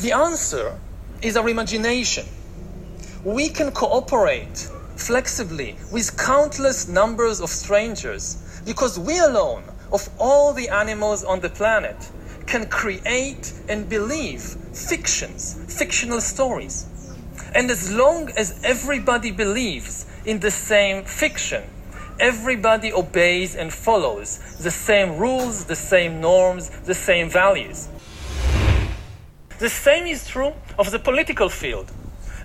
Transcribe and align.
The 0.00 0.12
answer 0.12 0.80
is 1.20 1.36
our 1.36 1.46
imagination. 1.50 2.24
We 3.22 3.50
can 3.50 3.70
cooperate 3.70 4.56
flexibly 4.96 5.76
with 5.92 6.16
countless 6.16 6.88
numbers 6.88 7.38
of 7.38 7.50
strangers 7.50 8.62
because 8.64 8.98
we 8.98 9.18
alone, 9.18 9.62
of 9.92 10.08
all 10.18 10.54
the 10.54 10.70
animals 10.70 11.22
on 11.22 11.40
the 11.40 11.50
planet, 11.50 12.10
can 12.46 12.66
create 12.70 13.52
and 13.68 13.90
believe 13.90 14.40
fictions, 14.72 15.58
fictional 15.68 16.22
stories. 16.22 16.86
And 17.54 17.70
as 17.70 17.92
long 17.92 18.30
as 18.38 18.58
everybody 18.64 19.30
believes 19.30 20.06
in 20.24 20.40
the 20.40 20.50
same 20.50 21.04
fiction, 21.04 21.62
everybody 22.18 22.90
obeys 22.90 23.54
and 23.54 23.70
follows 23.70 24.38
the 24.60 24.70
same 24.70 25.18
rules, 25.18 25.66
the 25.66 25.76
same 25.76 26.22
norms, 26.22 26.70
the 26.86 26.94
same 26.94 27.28
values. 27.28 27.88
The 29.60 29.68
same 29.68 30.06
is 30.06 30.26
true 30.26 30.54
of 30.78 30.90
the 30.90 30.98
political 30.98 31.50
field. 31.50 31.92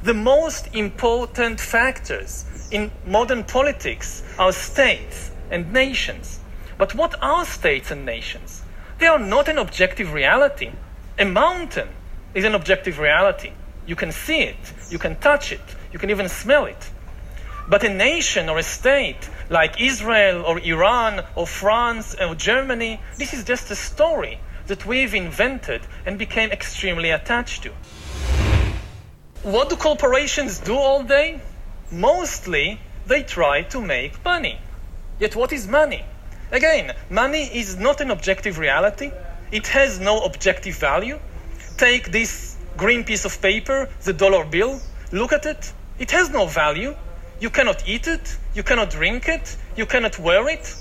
The 0.04 0.14
most 0.14 0.76
important 0.76 1.62
factors 1.62 2.44
in 2.72 2.92
modern 3.06 3.46
politics 3.46 4.22
are 4.38 4.52
states 4.52 5.32
and 5.50 5.72
nations. 5.72 6.42
But 6.78 6.94
what 6.94 7.16
are 7.22 7.46
states 7.46 7.90
and 7.90 8.06
nations? 8.06 8.64
They 9.00 9.08
are 9.08 9.18
not 9.18 9.48
an 9.48 9.58
objective 9.58 10.12
reality. 10.12 10.74
A 11.18 11.24
mountain 11.24 11.88
is 12.34 12.44
an 12.44 12.54
objective 12.54 13.00
reality. 13.00 13.54
You 13.88 13.96
can 13.96 14.12
see 14.12 14.42
it, 14.42 14.74
you 14.90 15.00
can 15.00 15.16
touch 15.16 15.54
it, 15.54 15.64
you 15.94 16.00
can 16.00 16.10
even 16.10 16.28
smell 16.28 16.66
it. 16.66 16.90
But 17.70 17.86
a 17.86 17.90
nation 17.90 18.50
or 18.50 18.58
a 18.58 18.64
state 18.64 19.30
like 19.50 19.80
Israel 19.80 20.44
or 20.46 20.60
Iran 20.60 21.24
or 21.36 21.48
France 21.48 22.14
or 22.20 22.36
Germany, 22.36 23.00
this 23.18 23.34
is 23.34 23.46
just 23.46 23.72
a 23.72 23.76
story 23.76 24.38
that 24.68 24.86
we've 24.86 25.14
invented 25.14 25.82
and 26.06 26.18
became 26.18 26.52
extremely 26.52 27.12
attached 27.12 27.64
to. 27.64 27.72
What 29.44 29.70
do 29.70 29.76
corporations 29.76 30.60
do 30.60 30.76
all 30.76 31.04
day? 31.04 31.42
Mostly, 31.92 32.80
they 33.06 33.24
try 33.24 33.62
to 33.64 33.80
make 33.80 34.24
money. 34.26 34.60
Yet, 35.20 35.36
what 35.36 35.54
is 35.54 35.68
money? 35.68 36.04
Again, 36.52 36.94
money 37.10 37.44
is 37.44 37.78
not 37.78 38.02
an 38.02 38.12
objective 38.12 38.58
reality. 38.58 39.12
It 39.52 39.68
has 39.68 40.00
no 40.00 40.24
objective 40.26 40.76
value. 40.76 41.20
Take 41.78 42.12
this 42.12 42.58
green 42.78 43.04
piece 43.04 43.26
of 43.26 43.42
paper, 43.42 43.90
the 44.04 44.14
dollar 44.14 44.46
bill, 44.46 44.80
look 45.12 45.32
at 45.32 45.46
it. 45.46 45.74
It 46.00 46.12
has 46.12 46.30
no 46.30 46.46
value. 46.46 46.96
You 47.40 47.50
cannot 47.50 47.88
eat 47.88 48.08
it, 48.08 48.38
you 48.54 48.64
cannot 48.64 48.90
drink 48.90 49.28
it, 49.28 49.56
you 49.76 49.86
cannot 49.86 50.18
wear 50.20 50.48
it. 50.50 50.74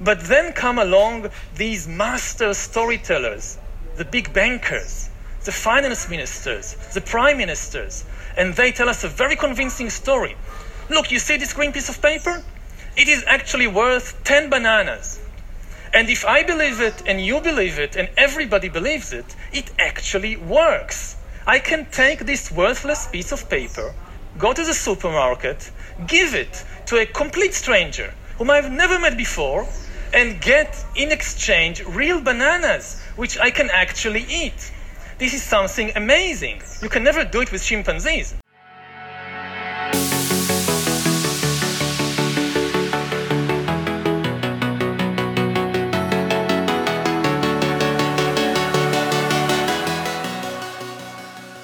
But 0.00 0.20
then 0.20 0.52
come 0.52 0.78
along 0.78 1.30
these 1.56 1.86
master 1.86 2.54
storytellers, 2.54 3.58
the 3.96 4.04
big 4.04 4.32
bankers, 4.32 5.10
the 5.44 5.52
finance 5.52 6.08
ministers, 6.08 6.74
the 6.94 7.02
prime 7.02 7.36
ministers, 7.36 8.04
and 8.36 8.54
they 8.54 8.72
tell 8.72 8.88
us 8.88 9.04
a 9.04 9.08
very 9.08 9.36
convincing 9.36 9.90
story. 9.90 10.36
Look, 10.88 11.12
you 11.12 11.18
see 11.18 11.36
this 11.36 11.52
green 11.52 11.72
piece 11.72 11.90
of 11.90 12.00
paper? 12.00 12.42
It 12.96 13.08
is 13.08 13.24
actually 13.26 13.66
worth 13.66 14.24
10 14.24 14.48
bananas. 14.48 15.20
And 15.92 16.08
if 16.08 16.24
I 16.24 16.44
believe 16.44 16.80
it, 16.80 17.02
and 17.06 17.20
you 17.20 17.40
believe 17.40 17.78
it, 17.78 17.96
and 17.96 18.08
everybody 18.16 18.68
believes 18.68 19.12
it, 19.12 19.36
it 19.52 19.70
actually 19.78 20.36
works. 20.36 21.16
I 21.46 21.58
can 21.58 21.86
take 21.90 22.20
this 22.20 22.50
worthless 22.50 23.06
piece 23.08 23.32
of 23.32 23.50
paper, 23.50 23.94
go 24.38 24.52
to 24.52 24.64
the 24.64 24.74
supermarket, 24.74 25.70
give 26.06 26.34
it 26.34 26.64
to 26.86 26.96
a 26.98 27.06
complete 27.06 27.54
stranger 27.54 28.14
whom 28.38 28.50
I've 28.50 28.70
never 28.70 28.98
met 28.98 29.16
before, 29.16 29.68
and 30.12 30.40
get 30.40 30.84
in 30.96 31.12
exchange 31.12 31.84
real 31.86 32.20
bananas, 32.20 33.00
which 33.16 33.38
I 33.38 33.50
can 33.50 33.70
actually 33.70 34.26
eat. 34.28 34.72
This 35.18 35.34
is 35.34 35.42
something 35.42 35.92
amazing. 35.94 36.62
You 36.82 36.88
can 36.88 37.04
never 37.04 37.24
do 37.24 37.40
it 37.40 37.52
with 37.52 37.62
chimpanzees. 37.62 38.34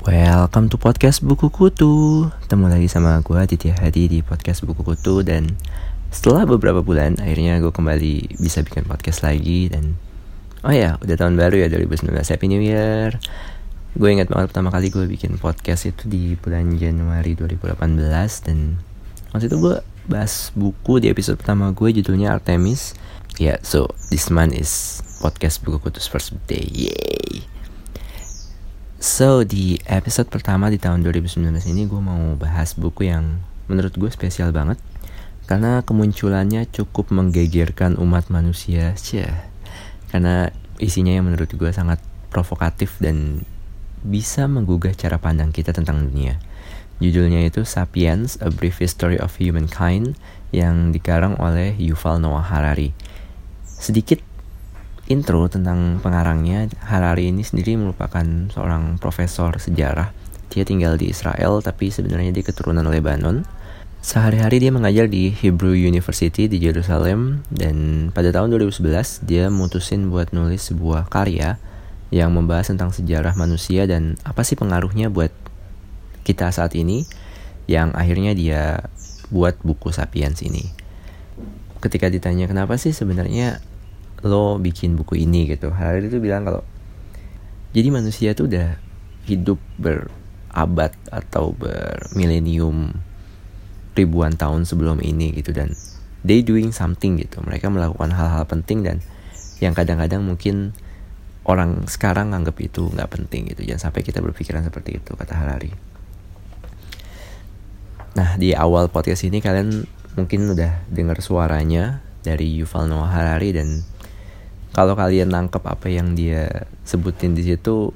Welcome 0.06 0.70
to 0.70 0.78
podcast 0.78 1.26
Buku 1.26 1.50
Kutu 1.50 2.30
Ketemu 2.46 2.70
lagi 2.70 2.86
sama 2.86 3.18
gue 3.20 3.34
Aditya 3.34 3.74
Hadi 3.82 4.06
di 4.06 4.18
podcast 4.22 4.62
Buku 4.62 4.86
Kutu 4.86 5.26
Dan 5.26 5.58
setelah 6.16 6.48
beberapa 6.48 6.80
bulan 6.80 7.20
Akhirnya 7.20 7.60
gue 7.60 7.68
kembali 7.68 8.40
bisa 8.40 8.64
bikin 8.64 8.88
podcast 8.88 9.20
lagi 9.20 9.68
Dan 9.68 10.00
Oh 10.64 10.72
ya 10.72 10.96
udah 10.98 11.16
tahun 11.20 11.36
baru 11.36 11.62
ya 11.62 11.68
2019 11.70 12.10
Happy 12.10 12.46
New 12.50 12.58
Year. 12.58 13.20
Gue 13.94 14.08
ingat 14.10 14.32
banget 14.32 14.50
pertama 14.50 14.74
kali 14.74 14.90
gue 14.90 15.04
bikin 15.06 15.38
podcast 15.38 15.86
itu 15.86 16.10
di 16.10 16.34
bulan 16.40 16.74
Januari 16.74 17.38
2018 17.38 17.76
Dan 18.48 18.80
waktu 19.30 19.46
itu 19.46 19.56
gue 19.60 19.76
bahas 20.10 20.50
buku 20.56 21.04
di 21.04 21.12
episode 21.12 21.38
pertama 21.38 21.70
gue 21.70 21.94
judulnya 22.00 22.34
Artemis. 22.34 22.96
Ya 23.36 23.54
yeah, 23.54 23.58
so 23.62 23.92
this 24.10 24.32
month 24.32 24.56
is 24.56 25.04
podcast 25.20 25.60
Buku 25.62 25.78
Kutu's 25.78 26.08
first 26.08 26.32
day 26.48 26.64
Yay! 26.64 27.44
So, 28.96 29.44
di 29.44 29.76
episode 29.86 30.32
pertama 30.32 30.72
di 30.72 30.80
tahun 30.80 31.04
2019 31.04 31.44
ini 31.68 31.84
gue 31.84 32.00
mau 32.00 32.32
bahas 32.34 32.72
buku 32.74 33.06
yang 33.06 33.38
menurut 33.68 33.92
gue 33.94 34.10
spesial 34.10 34.50
banget 34.50 34.80
karena 35.46 35.86
kemunculannya 35.86 36.66
cukup 36.70 37.14
menggegerkan 37.14 37.94
umat 38.02 38.28
manusia, 38.34 38.98
Cia. 38.98 39.46
Karena 40.10 40.50
isinya 40.82 41.14
yang 41.14 41.30
menurut 41.30 41.50
gue 41.54 41.70
sangat 41.70 42.02
provokatif 42.34 42.98
dan 42.98 43.46
bisa 44.02 44.50
menggugah 44.50 44.94
cara 44.94 45.22
pandang 45.22 45.54
kita 45.54 45.70
tentang 45.70 46.02
dunia. 46.10 46.38
Judulnya 46.98 47.46
itu 47.46 47.62
Sapiens: 47.62 48.42
A 48.42 48.50
Brief 48.50 48.82
History 48.82 49.22
of 49.22 49.38
Humankind 49.38 50.18
yang 50.50 50.90
dikarang 50.90 51.38
oleh 51.38 51.78
Yuval 51.78 52.18
Noah 52.18 52.44
Harari. 52.44 52.90
Sedikit 53.66 54.18
intro 55.06 55.46
tentang 55.46 56.02
pengarangnya, 56.02 56.66
Harari 56.82 57.30
ini 57.30 57.46
sendiri 57.46 57.78
merupakan 57.78 58.24
seorang 58.50 58.98
profesor 58.98 59.54
sejarah. 59.60 60.10
Dia 60.50 60.64
tinggal 60.64 60.96
di 60.96 61.12
Israel, 61.12 61.60
tapi 61.60 61.92
sebenarnya 61.92 62.32
dia 62.32 62.44
keturunan 62.46 62.86
Lebanon. 62.86 63.44
Sehari-hari 64.06 64.62
dia 64.62 64.70
mengajar 64.70 65.10
di 65.10 65.34
Hebrew 65.34 65.74
University 65.74 66.46
di 66.46 66.62
Jerusalem 66.62 67.42
dan 67.50 68.08
pada 68.14 68.30
tahun 68.30 68.54
2011 68.54 69.26
dia 69.26 69.50
mutusin 69.50 70.14
buat 70.14 70.30
nulis 70.30 70.70
sebuah 70.70 71.10
karya 71.10 71.58
yang 72.14 72.30
membahas 72.30 72.70
tentang 72.70 72.94
sejarah 72.94 73.34
manusia 73.34 73.82
dan 73.90 74.14
apa 74.22 74.46
sih 74.46 74.54
pengaruhnya 74.54 75.10
buat 75.10 75.34
kita 76.22 76.54
saat 76.54 76.78
ini 76.78 77.02
yang 77.66 77.90
akhirnya 77.98 78.30
dia 78.38 78.86
buat 79.34 79.58
buku 79.66 79.90
Sapiens 79.90 80.38
ini. 80.38 80.70
Ketika 81.82 82.06
ditanya 82.06 82.46
kenapa 82.46 82.78
sih 82.78 82.94
sebenarnya 82.94 83.58
lo 84.22 84.62
bikin 84.62 84.94
buku 84.94 85.26
ini 85.26 85.50
gitu 85.50 85.74
Harari 85.74 86.06
itu 86.06 86.22
bilang 86.22 86.46
kalau 86.46 86.62
jadi 87.74 87.90
manusia 87.90 88.38
itu 88.38 88.46
udah 88.46 88.78
hidup 89.26 89.58
berabad 89.82 90.94
atau 91.10 91.50
bermilenium 91.58 92.94
ribuan 93.96 94.36
tahun 94.36 94.68
sebelum 94.68 95.00
ini 95.00 95.32
gitu 95.32 95.56
dan 95.56 95.72
they 96.22 96.44
doing 96.44 96.70
something 96.70 97.16
gitu. 97.16 97.40
Mereka 97.40 97.72
melakukan 97.72 98.12
hal-hal 98.12 98.44
penting 98.44 98.84
dan 98.84 99.00
yang 99.58 99.72
kadang-kadang 99.72 100.20
mungkin 100.20 100.76
orang 101.48 101.88
sekarang 101.88 102.36
nganggap 102.36 102.58
itu 102.60 102.92
nggak 102.92 103.08
penting 103.08 103.48
gitu. 103.50 103.64
Jangan 103.64 103.90
sampai 103.90 104.04
kita 104.04 104.20
berpikiran 104.20 104.66
seperti 104.66 105.00
itu 105.00 105.10
kata 105.16 105.32
Harari. 105.32 105.72
Nah 108.18 108.36
di 108.36 108.52
awal 108.52 108.92
podcast 108.92 109.24
ini 109.24 109.40
kalian 109.40 109.88
mungkin 110.16 110.48
udah 110.52 110.84
dengar 110.92 111.20
suaranya 111.20 112.04
dari 112.24 112.58
Yuval 112.58 112.90
Noah 112.90 113.12
Harari 113.12 113.54
dan 113.54 113.84
kalau 114.74 114.92
kalian 114.92 115.32
nangkep 115.32 115.62
apa 115.64 115.88
yang 115.88 116.12
dia 116.12 116.68
sebutin 116.84 117.32
di 117.32 117.46
situ 117.46 117.94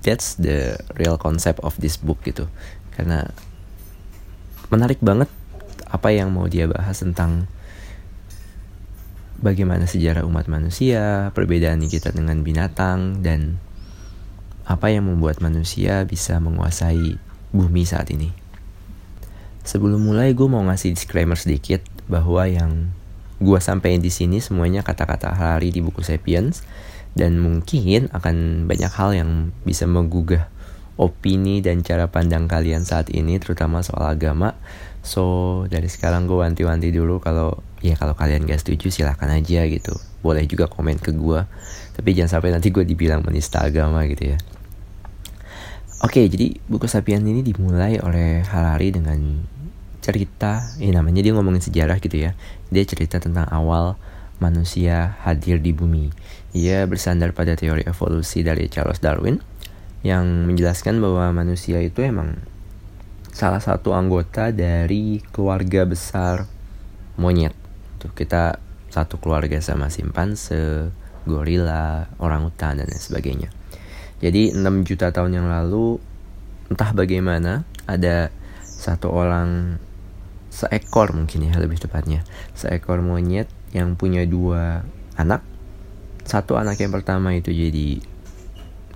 that's 0.00 0.34
the 0.40 0.74
real 0.96 1.20
concept 1.20 1.60
of 1.60 1.76
this 1.78 2.00
book 2.00 2.18
gitu. 2.24 2.48
Karena 2.96 3.28
menarik 4.70 5.02
banget 5.02 5.28
apa 5.90 6.14
yang 6.14 6.30
mau 6.30 6.46
dia 6.46 6.70
bahas 6.70 7.02
tentang 7.02 7.50
bagaimana 9.42 9.84
sejarah 9.90 10.22
umat 10.24 10.46
manusia, 10.46 11.34
perbedaan 11.34 11.82
kita 11.84 12.14
dengan 12.14 12.46
binatang, 12.46 13.20
dan 13.20 13.58
apa 14.64 14.94
yang 14.94 15.10
membuat 15.10 15.42
manusia 15.42 16.06
bisa 16.06 16.38
menguasai 16.38 17.18
bumi 17.50 17.82
saat 17.82 18.08
ini. 18.14 18.30
Sebelum 19.66 20.00
mulai, 20.00 20.32
gue 20.32 20.46
mau 20.46 20.62
ngasih 20.62 20.94
disclaimer 20.94 21.36
sedikit 21.36 21.82
bahwa 22.06 22.46
yang 22.46 22.94
Gua 23.40 23.56
sampaikan 23.56 24.04
di 24.04 24.12
sini 24.12 24.36
semuanya 24.36 24.84
kata-kata 24.84 25.32
Harari 25.32 25.72
di 25.72 25.80
buku 25.80 26.04
Sapiens 26.04 26.60
dan 27.16 27.40
mungkin 27.40 28.12
akan 28.12 28.68
banyak 28.68 28.92
hal 28.92 29.16
yang 29.16 29.30
bisa 29.64 29.88
menggugah 29.88 30.52
opini 30.96 31.62
dan 31.62 31.84
cara 31.84 32.10
pandang 32.10 32.50
kalian 32.50 32.82
saat 32.82 33.12
ini 33.12 33.38
terutama 33.38 33.84
soal 33.84 34.08
agama. 34.08 34.56
So 35.00 35.64
dari 35.70 35.88
sekarang 35.88 36.28
gue 36.28 36.38
wanti-wanti 36.40 36.92
dulu 36.92 37.22
kalau 37.22 37.60
ya 37.80 37.96
kalau 37.96 38.12
kalian 38.12 38.44
gak 38.44 38.60
setuju 38.60 38.92
silahkan 38.92 39.30
aja 39.32 39.64
gitu. 39.68 39.96
Boleh 40.20 40.44
juga 40.44 40.68
komen 40.68 41.00
ke 41.00 41.12
gue. 41.16 41.40
Tapi 41.96 42.08
jangan 42.12 42.40
sampai 42.40 42.50
nanti 42.52 42.68
gue 42.68 42.84
dibilang 42.84 43.24
menista 43.24 43.64
agama 43.64 44.04
gitu 44.08 44.36
ya. 44.36 44.38
Oke, 46.00 46.24
jadi 46.32 46.56
buku 46.64 46.88
Sapiens 46.88 47.20
ini 47.20 47.44
dimulai 47.44 48.00
oleh 48.00 48.40
Harari 48.40 48.88
dengan 48.88 49.20
cerita, 50.00 50.64
ya 50.80 50.96
namanya 50.96 51.20
dia 51.20 51.36
ngomongin 51.36 51.60
sejarah 51.60 52.00
gitu 52.00 52.24
ya. 52.24 52.32
Dia 52.72 52.88
cerita 52.88 53.20
tentang 53.20 53.44
awal 53.52 54.00
manusia 54.40 55.20
hadir 55.20 55.60
di 55.60 55.76
bumi. 55.76 56.08
Ia 56.56 56.88
bersandar 56.88 57.36
pada 57.36 57.52
teori 57.52 57.84
evolusi 57.84 58.40
dari 58.40 58.72
Charles 58.72 58.98
Darwin 59.04 59.44
yang 60.00 60.48
menjelaskan 60.48 60.96
bahwa 61.00 61.28
manusia 61.32 61.80
itu 61.84 62.00
emang 62.00 62.40
salah 63.30 63.60
satu 63.60 63.92
anggota 63.92 64.50
dari 64.50 65.20
keluarga 65.30 65.84
besar 65.84 66.48
monyet. 67.20 67.52
Tuh 68.00 68.10
kita 68.12 68.58
satu 68.90 69.20
keluarga 69.20 69.60
sama 69.62 69.92
simpanse, 69.92 70.90
gorila, 71.28 72.08
orangutan 72.18 72.80
dan 72.80 72.88
lain 72.88 73.00
sebagainya. 73.00 73.48
Jadi 74.20 74.52
6 74.52 74.88
juta 74.88 75.12
tahun 75.12 75.40
yang 75.40 75.46
lalu 75.48 76.00
entah 76.68 76.92
bagaimana 76.92 77.64
ada 77.88 78.30
satu 78.62 79.12
orang 79.12 79.80
seekor 80.50 81.14
mungkin 81.14 81.46
ya 81.46 81.54
lebih 81.56 81.78
tepatnya 81.78 82.26
seekor 82.58 83.00
monyet 83.00 83.46
yang 83.70 83.94
punya 83.94 84.26
dua 84.26 84.82
anak 85.14 85.46
satu 86.26 86.58
anak 86.58 86.78
yang 86.82 86.90
pertama 86.90 87.34
itu 87.34 87.54
jadi 87.54 88.02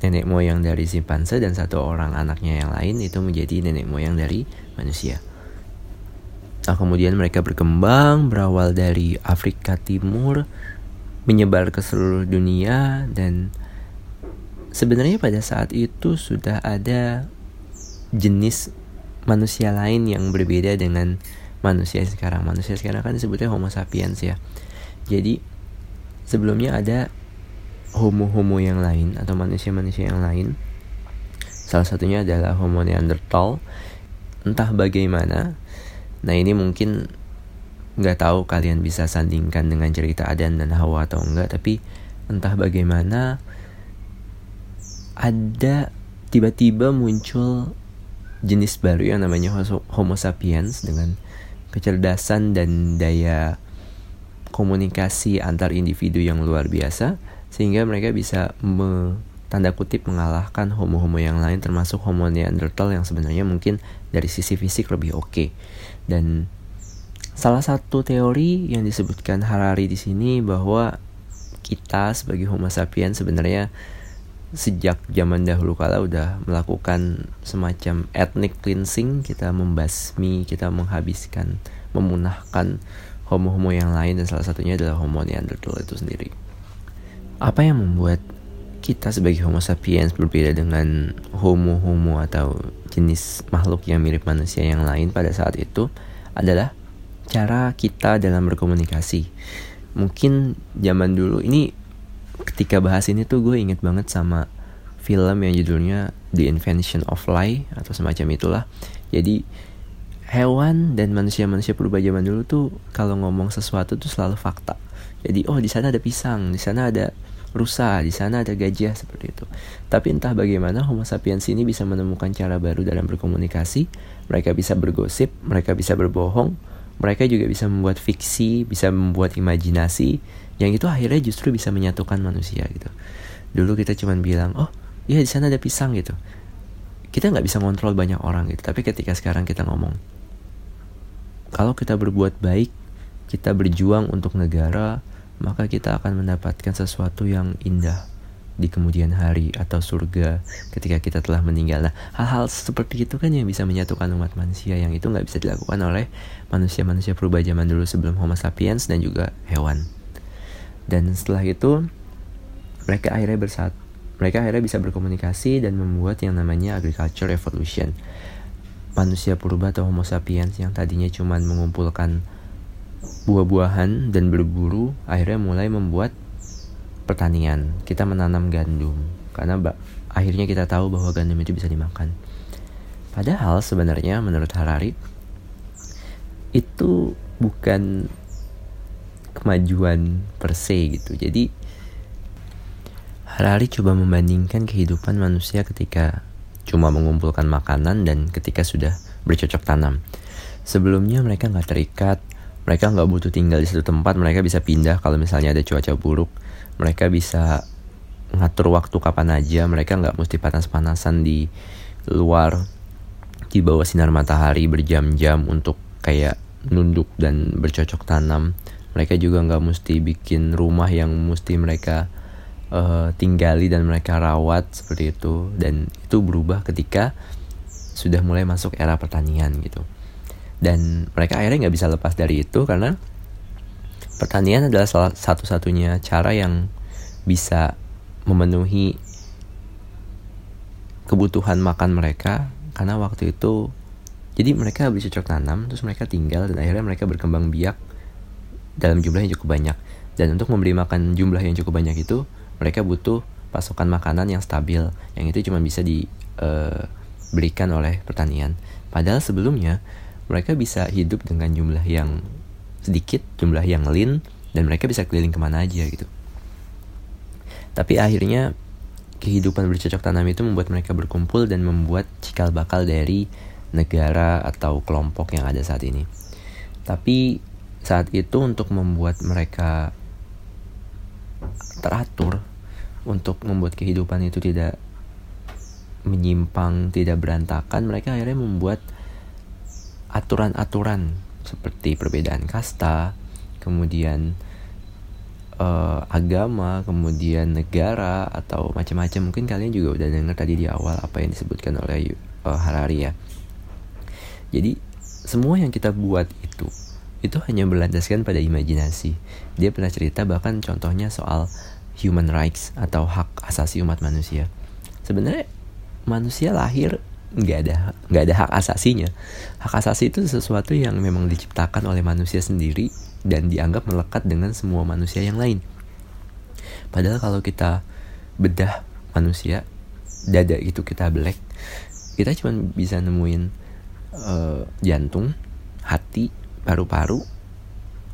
nenek 0.03 0.27
moyang 0.27 0.65
dari 0.65 0.89
simpanse 0.89 1.39
dan 1.39 1.55
satu 1.55 1.79
orang 1.79 2.17
anaknya 2.17 2.65
yang 2.65 2.71
lain 2.75 2.99
itu 2.99 3.23
menjadi 3.23 3.71
nenek 3.71 3.87
moyang 3.87 4.19
dari 4.19 4.43
manusia. 4.75 5.23
Nah, 6.65 6.77
kemudian 6.81 7.13
mereka 7.15 7.45
berkembang 7.45 8.33
berawal 8.33 8.73
dari 8.73 9.21
Afrika 9.21 9.77
Timur 9.77 10.49
menyebar 11.29 11.69
ke 11.69 11.85
seluruh 11.85 12.25
dunia 12.25 13.05
dan 13.13 13.53
sebenarnya 14.73 15.21
pada 15.21 15.45
saat 15.45 15.77
itu 15.77 16.17
sudah 16.17 16.61
ada 16.65 17.29
jenis 18.17 18.73
manusia 19.29 19.73
lain 19.73 20.09
yang 20.09 20.33
berbeda 20.33 20.77
dengan 20.77 21.21
manusia 21.65 22.05
sekarang. 22.05 22.45
Manusia 22.45 22.77
sekarang 22.77 23.01
kan 23.01 23.17
disebutnya 23.17 23.49
Homo 23.49 23.73
sapiens 23.73 24.21
ya. 24.21 24.37
Jadi 25.09 25.41
sebelumnya 26.25 26.77
ada 26.77 27.13
homo-homo 27.95 28.59
yang 28.59 28.83
lain 28.83 29.15
atau 29.15 29.39
manusia-manusia 29.39 30.11
yang 30.11 30.19
lain. 30.19 30.59
Salah 31.49 31.87
satunya 31.87 32.27
adalah 32.27 32.59
Homo 32.59 32.83
Neanderthal. 32.83 33.63
Entah 34.43 34.75
bagaimana. 34.75 35.57
Nah 36.27 36.35
ini 36.35 36.53
mungkin 36.53 37.09
nggak 37.95 38.19
tahu 38.21 38.45
kalian 38.51 38.83
bisa 38.83 39.07
sandingkan 39.07 39.71
dengan 39.71 39.95
cerita 39.95 40.27
Adan 40.27 40.59
dan 40.59 40.75
Hawa 40.75 41.07
atau 41.07 41.23
enggak, 41.23 41.55
tapi 41.55 41.79
entah 42.27 42.59
bagaimana 42.59 43.39
ada 45.15 45.95
tiba-tiba 46.35 46.91
muncul 46.91 47.71
jenis 48.43 48.77
baru 48.83 49.15
yang 49.15 49.21
namanya 49.23 49.55
Homo 49.95 50.19
sapiens 50.19 50.83
dengan 50.83 51.15
kecerdasan 51.71 52.53
dan 52.53 52.99
daya 52.99 53.57
komunikasi 54.51 55.39
antar 55.39 55.71
individu 55.71 56.19
yang 56.19 56.43
luar 56.43 56.67
biasa 56.67 57.19
sehingga 57.55 57.87
mereka 57.87 58.11
bisa 58.11 58.51
me, 58.59 59.15
tanda 59.47 59.71
kutip 59.71 60.11
mengalahkan 60.11 60.75
homo-homo 60.75 61.23
yang 61.23 61.39
lain 61.39 61.63
termasuk 61.63 62.03
homo 62.03 62.27
neanderthal 62.27 62.91
yang 62.91 63.07
sebenarnya 63.07 63.47
mungkin 63.47 63.79
dari 64.11 64.27
sisi 64.27 64.59
fisik 64.59 64.91
lebih 64.91 65.15
oke 65.15 65.31
okay. 65.31 65.49
dan 66.11 66.51
salah 67.39 67.63
satu 67.63 68.03
teori 68.03 68.67
yang 68.75 68.83
disebutkan 68.83 69.47
Harari 69.47 69.87
di 69.87 69.95
sini 69.95 70.43
bahwa 70.43 70.99
kita 71.63 72.11
sebagai 72.19 72.51
homo 72.51 72.67
sapiens 72.67 73.23
sebenarnya 73.23 73.71
sejak 74.55 74.99
zaman 75.11 75.47
dahulu 75.47 75.79
kala 75.79 76.03
udah 76.03 76.43
melakukan 76.51 77.31
semacam 77.47 78.11
ethnic 78.15 78.59
cleansing 78.63 79.23
kita 79.23 79.55
membasmi 79.55 80.43
kita 80.43 80.75
menghabiskan 80.75 81.63
memunahkan 81.95 82.83
homo-homo 83.31 83.71
yang 83.71 83.95
lain 83.95 84.19
dan 84.19 84.27
salah 84.27 84.47
satunya 84.47 84.75
adalah 84.75 84.99
homo 84.99 85.23
neanderthal 85.23 85.79
itu 85.79 85.95
sendiri 85.95 86.35
apa 87.45 87.61
yang 87.61 87.77
membuat 87.85 88.25
kita 88.81 89.13
sebagai 89.13 89.45
homo 89.45 89.61
sapiens 89.61 90.17
berbeda 90.17 90.57
dengan 90.57 91.13
homo-homo 91.37 92.21
atau 92.21 92.57
jenis 92.89 93.45
makhluk 93.53 93.85
yang 93.85 94.01
mirip 94.01 94.25
manusia 94.25 94.65
yang 94.65 94.85
lain 94.85 95.13
pada 95.13 95.29
saat 95.33 95.57
itu 95.61 95.93
adalah 96.33 96.73
cara 97.29 97.73
kita 97.77 98.17
dalam 98.17 98.45
berkomunikasi 98.49 99.29
mungkin 99.97 100.57
zaman 100.77 101.17
dulu 101.17 101.41
ini 101.41 101.73
ketika 102.43 102.83
bahas 102.83 103.07
ini 103.09 103.23
tuh 103.25 103.41
gue 103.41 103.57
inget 103.61 103.81
banget 103.81 104.11
sama 104.11 104.51
film 105.05 105.45
yang 105.45 105.55
judulnya 105.55 106.17
The 106.33 106.51
Invention 106.51 107.05
of 107.07 107.23
Lie 107.31 107.69
atau 107.77 107.93
semacam 107.95 108.27
itulah. 108.35 108.63
Jadi 109.15 109.47
hewan 110.33 110.99
dan 110.99 111.15
manusia-manusia 111.15 111.77
purba 111.77 112.03
zaman 112.03 112.27
dulu 112.27 112.43
tuh 112.43 112.65
kalau 112.91 113.15
ngomong 113.21 113.53
sesuatu 113.55 113.95
tuh 114.01 114.11
selalu 114.11 114.35
fakta. 114.35 114.75
Jadi 115.23 115.47
oh 115.47 115.61
di 115.63 115.71
sana 115.71 115.95
ada 115.95 116.01
pisang, 116.03 116.51
di 116.51 116.59
sana 116.59 116.91
ada 116.91 117.15
rusa, 117.55 118.03
di 118.03 118.11
sana 118.11 118.43
ada 118.43 118.53
gajah 118.53 118.99
seperti 118.99 119.31
itu. 119.31 119.47
Tapi 119.87 120.11
entah 120.11 120.35
bagaimana 120.35 120.83
Homo 120.83 121.07
sapiens 121.07 121.47
ini 121.47 121.63
bisa 121.63 121.87
menemukan 121.87 122.35
cara 122.35 122.59
baru 122.59 122.83
dalam 122.83 123.07
berkomunikasi. 123.07 123.87
Mereka 124.27 124.53
bisa 124.59 124.75
bergosip, 124.75 125.31
mereka 125.47 125.79
bisa 125.79 125.95
berbohong, 125.95 126.59
mereka 126.99 127.25
juga 127.31 127.47
bisa 127.47 127.71
membuat 127.71 128.03
fiksi, 128.03 128.67
bisa 128.67 128.91
membuat 128.91 129.39
imajinasi, 129.39 130.19
yang 130.59 130.71
itu 130.71 130.87
akhirnya 130.87 131.19
justru 131.23 131.51
bisa 131.51 131.75
menyatukan 131.75 132.19
manusia 132.23 132.67
gitu 132.71 132.91
dulu 133.55 133.79
kita 133.79 133.95
cuman 133.95 134.23
bilang 134.23 134.55
oh 134.59 134.71
iya 135.07 135.23
di 135.23 135.31
sana 135.31 135.51
ada 135.51 135.59
pisang 135.59 135.95
gitu 135.95 136.15
kita 137.15 137.31
nggak 137.31 137.47
bisa 137.47 137.63
ngontrol 137.63 137.95
banyak 137.95 138.19
orang 138.23 138.51
gitu 138.51 138.63
tapi 138.63 138.83
ketika 138.83 139.15
sekarang 139.15 139.47
kita 139.47 139.67
ngomong 139.67 139.95
kalau 141.55 141.75
kita 141.75 141.95
berbuat 141.95 142.39
baik 142.43 142.71
kita 143.31 143.55
berjuang 143.55 144.11
untuk 144.11 144.35
negara 144.39 145.03
maka 145.43 145.67
kita 145.67 145.99
akan 145.99 146.25
mendapatkan 146.25 146.75
sesuatu 146.75 147.27
yang 147.27 147.59
indah 147.63 148.07
di 148.55 148.71
kemudian 148.71 149.11
hari 149.11 149.51
atau 149.51 149.83
surga 149.83 150.39
ketika 150.71 151.03
kita 151.03 151.19
telah 151.19 151.43
meninggal. 151.43 151.91
Nah, 151.91 151.95
hal-hal 152.15 152.47
seperti 152.47 153.03
itu 153.03 153.19
kan 153.19 153.35
yang 153.35 153.51
bisa 153.51 153.67
menyatukan 153.67 154.07
umat 154.15 154.39
manusia 154.39 154.79
yang 154.79 154.95
itu 154.95 155.11
nggak 155.11 155.27
bisa 155.27 155.43
dilakukan 155.43 155.79
oleh 155.83 156.07
manusia-manusia 156.55 157.19
purba 157.19 157.43
zaman 157.43 157.67
dulu 157.67 157.83
sebelum 157.83 158.15
Homo 158.15 158.39
sapiens 158.39 158.87
dan 158.87 159.03
juga 159.03 159.35
hewan 159.51 159.91
dan 160.89 161.09
setelah 161.17 161.45
itu 161.45 161.89
mereka 162.85 163.17
akhirnya 163.17 163.39
bersatu 163.41 163.77
mereka 164.21 164.45
akhirnya 164.45 164.63
bisa 164.63 164.79
berkomunikasi 164.79 165.65
dan 165.65 165.75
membuat 165.75 166.23
yang 166.23 166.39
namanya 166.39 166.79
agriculture 166.79 167.27
revolution 167.27 167.97
manusia 168.95 169.35
purba 169.35 169.75
atau 169.75 169.91
homo 169.91 170.07
sapiens 170.07 170.55
yang 170.63 170.71
tadinya 170.71 171.11
cuma 171.11 171.41
mengumpulkan 171.43 172.23
buah-buahan 173.29 174.13
dan 174.13 174.29
berburu 174.29 174.93
akhirnya 175.09 175.39
mulai 175.41 175.67
membuat 175.69 176.13
pertanian 177.05 177.77
kita 177.85 178.09
menanam 178.09 178.49
gandum 178.49 178.97
karena 179.37 179.59
akhirnya 180.09 180.49
kita 180.49 180.65
tahu 180.65 180.89
bahwa 180.93 181.11
gandum 181.13 181.37
itu 181.41 181.53
bisa 181.53 181.69
dimakan 181.69 182.13
padahal 183.13 183.61
sebenarnya 183.61 184.25
menurut 184.25 184.51
Harari 184.57 184.97
itu 186.55 187.19
bukan 187.43 188.07
kemajuan 189.35 190.23
per 190.39 190.55
se 190.55 190.95
gitu. 190.95 191.19
Jadi 191.19 191.51
Harari 193.27 193.67
coba 193.67 193.99
membandingkan 193.99 194.63
kehidupan 194.63 195.19
manusia 195.19 195.67
ketika 195.67 196.23
cuma 196.65 196.95
mengumpulkan 196.95 197.45
makanan 197.51 198.07
dan 198.07 198.31
ketika 198.31 198.63
sudah 198.63 198.95
bercocok 199.27 199.67
tanam. 199.67 199.99
Sebelumnya 200.63 201.21
mereka 201.21 201.51
nggak 201.51 201.67
terikat, 201.67 202.23
mereka 202.65 202.89
nggak 202.89 203.09
butuh 203.09 203.29
tinggal 203.29 203.61
di 203.61 203.69
satu 203.69 203.85
tempat, 203.85 204.17
mereka 204.17 204.41
bisa 204.41 204.65
pindah 204.65 204.97
kalau 205.05 205.21
misalnya 205.21 205.53
ada 205.53 205.61
cuaca 205.61 205.93
buruk. 206.01 206.33
Mereka 206.81 207.13
bisa 207.13 207.61
ngatur 208.33 208.73
waktu 208.73 208.97
kapan 208.97 209.37
aja, 209.37 209.69
mereka 209.69 210.01
nggak 210.01 210.17
mesti 210.17 210.37
panas-panasan 210.41 211.21
di 211.23 211.47
luar 212.09 212.65
di 213.53 213.61
bawah 213.61 213.87
sinar 213.87 214.11
matahari 214.11 214.67
berjam-jam 214.67 215.47
untuk 215.47 215.77
kayak 216.01 216.41
nunduk 216.73 217.07
dan 217.21 217.53
bercocok 217.53 218.03
tanam. 218.09 218.57
Mereka 218.97 219.21
juga 219.21 219.45
nggak 219.45 219.63
mesti 219.63 220.01
bikin 220.01 220.57
rumah 220.57 220.89
yang 220.89 221.13
mesti 221.13 221.61
mereka 221.61 222.09
uh, 222.73 223.13
tinggali 223.21 223.69
dan 223.69 223.85
mereka 223.85 224.17
rawat 224.17 224.73
seperti 224.73 225.13
itu. 225.13 225.53
Dan 225.53 225.93
itu 225.93 226.25
berubah 226.25 226.65
ketika 226.65 227.13
sudah 227.95 228.25
mulai 228.25 228.43
masuk 228.49 228.75
era 228.81 228.97
pertanian 228.99 229.55
gitu 229.63 229.85
dan 230.65 231.13
mereka 231.13 231.37
akhirnya 231.37 231.69
nggak 231.69 231.77
bisa 231.77 231.93
lepas 231.93 232.17
dari 232.17 232.41
itu 232.41 232.65
karena 232.65 232.97
pertanian 234.17 234.73
adalah 234.73 234.89
salah 234.89 235.13
satu-satunya 235.13 236.01
cara 236.01 236.33
yang 236.33 236.73
bisa 237.29 237.77
memenuhi 238.25 238.97
kebutuhan 241.05 241.61
makan 241.61 241.93
mereka 241.93 242.49
karena 242.73 242.97
waktu 242.97 243.37
itu 243.37 243.69
jadi 244.41 244.57
mereka 244.57 244.89
bercocok 244.89 245.29
tanam 245.29 245.69
terus 245.69 245.85
mereka 245.85 246.09
tinggal 246.09 246.49
dan 246.49 246.57
akhirnya 246.57 246.81
mereka 246.81 247.05
berkembang 247.05 247.53
biak 247.53 247.77
dalam 248.75 248.99
jumlah 248.99 249.23
yang 249.23 249.33
cukup 249.39 249.55
banyak. 249.55 249.77
Dan 250.15 250.35
untuk 250.35 250.51
memberi 250.51 250.75
makan 250.75 251.15
jumlah 251.15 251.43
yang 251.43 251.55
cukup 251.59 251.79
banyak 251.83 252.07
itu, 252.07 252.27
mereka 252.59 252.83
butuh 252.83 253.23
pasokan 253.55 253.87
makanan 253.91 254.31
yang 254.31 254.43
stabil. 254.43 254.91
Yang 255.15 255.27
itu 255.35 255.51
cuma 255.51 255.63
bisa 255.63 255.83
di 255.87 256.07
uh, 256.43 256.87
diberikan 257.35 257.67
oleh 257.75 257.99
pertanian. 258.07 258.55
Padahal 258.95 259.19
sebelumnya 259.19 259.83
mereka 260.29 260.57
bisa 260.57 260.89
hidup 260.89 261.25
dengan 261.25 261.53
jumlah 261.53 261.85
yang 261.85 262.25
sedikit, 262.81 263.21
jumlah 263.41 263.65
yang 263.65 263.85
lean, 263.89 264.21
dan 264.57 264.69
mereka 264.69 264.89
bisa 264.89 265.05
keliling 265.05 265.33
ke 265.33 265.41
mana 265.41 265.65
aja 265.65 265.85
gitu. 265.85 266.07
Tapi 267.75 267.99
akhirnya 267.99 268.55
kehidupan 269.19 269.67
bercocok 269.67 270.05
tanam 270.05 270.29
itu 270.29 270.45
membuat 270.45 270.69
mereka 270.71 270.93
berkumpul 270.93 271.49
dan 271.49 271.65
membuat 271.65 272.05
cikal 272.21 272.53
bakal 272.53 272.85
dari 272.85 273.27
negara 273.75 274.39
atau 274.45 274.85
kelompok 274.85 275.35
yang 275.35 275.49
ada 275.49 275.61
saat 275.65 275.83
ini. 275.83 276.07
Tapi 276.87 277.43
saat 277.83 278.13
itu 278.15 278.39
untuk 278.41 278.71
membuat 278.71 279.19
mereka 279.25 279.91
teratur, 281.83 282.41
untuk 283.05 283.43
membuat 283.45 283.77
kehidupan 283.77 284.25
itu 284.25 284.41
tidak 284.41 284.79
menyimpang, 286.05 286.93
tidak 286.93 287.21
berantakan, 287.21 287.89
mereka 287.89 288.15
akhirnya 288.15 288.39
membuat 288.39 288.81
aturan-aturan 290.15 291.19
seperti 291.43 291.99
perbedaan 291.99 292.47
kasta, 292.47 293.13
kemudian 293.59 294.39
uh, 295.59 296.07
agama, 296.09 296.87
kemudian 296.87 297.53
negara 297.53 298.25
atau 298.31 298.71
macam-macam. 298.73 299.31
Mungkin 299.31 299.45
kalian 299.51 299.75
juga 299.75 300.01
udah 300.01 300.09
dengar 300.09 300.39
tadi 300.39 300.55
di 300.55 300.67
awal 300.71 300.97
apa 301.03 301.21
yang 301.21 301.35
disebutkan 301.35 301.77
oleh 301.83 302.15
uh, 302.47 302.59
Harari 302.59 303.11
ya. 303.11 303.13
Jadi 304.55 304.79
semua 305.03 305.59
yang 305.59 305.75
kita 305.75 305.91
buat 305.91 306.31
itu 306.47 306.71
itu 307.25 307.41
hanya 307.49 307.65
berlandaskan 307.65 308.23
pada 308.23 308.37
imajinasi. 308.37 309.17
Dia 309.57 309.73
pernah 309.73 309.89
cerita 309.89 310.29
bahkan 310.29 310.61
contohnya 310.61 311.09
soal 311.09 311.49
human 311.97 312.29
rights 312.29 312.77
atau 312.77 313.09
hak 313.09 313.33
asasi 313.49 313.81
umat 313.81 314.05
manusia. 314.05 314.53
Sebenarnya 315.09 315.49
manusia 316.05 316.53
lahir 316.53 317.01
nggak 317.35 317.59
ada 317.67 317.77
nggak 318.11 318.25
ada 318.31 318.35
hak 318.47 318.51
asasinya. 318.55 319.11
Hak 319.59 319.83
asasi 319.83 320.11
itu 320.11 320.23
sesuatu 320.27 320.73
yang 320.73 320.95
memang 321.03 321.27
diciptakan 321.27 321.83
oleh 321.91 322.01
manusia 322.01 322.39
sendiri 322.39 322.95
dan 323.27 323.51
dianggap 323.51 323.91
melekat 323.91 324.23
dengan 324.23 324.55
semua 324.55 324.87
manusia 324.87 325.21
yang 325.25 325.37
lain. 325.37 325.59
Padahal 326.95 327.19
kalau 327.19 327.41
kita 327.43 327.83
bedah 328.39 328.87
manusia, 329.15 329.67
dada 330.31 330.55
itu 330.55 330.87
kita 330.87 331.11
belek, 331.11 331.35
kita 332.15 332.35
cuma 332.39 332.55
bisa 332.75 333.03
nemuin 333.03 333.51
uh, 334.15 334.63
jantung, 334.79 335.35
hati, 335.83 336.31
paru-paru, 336.63 337.19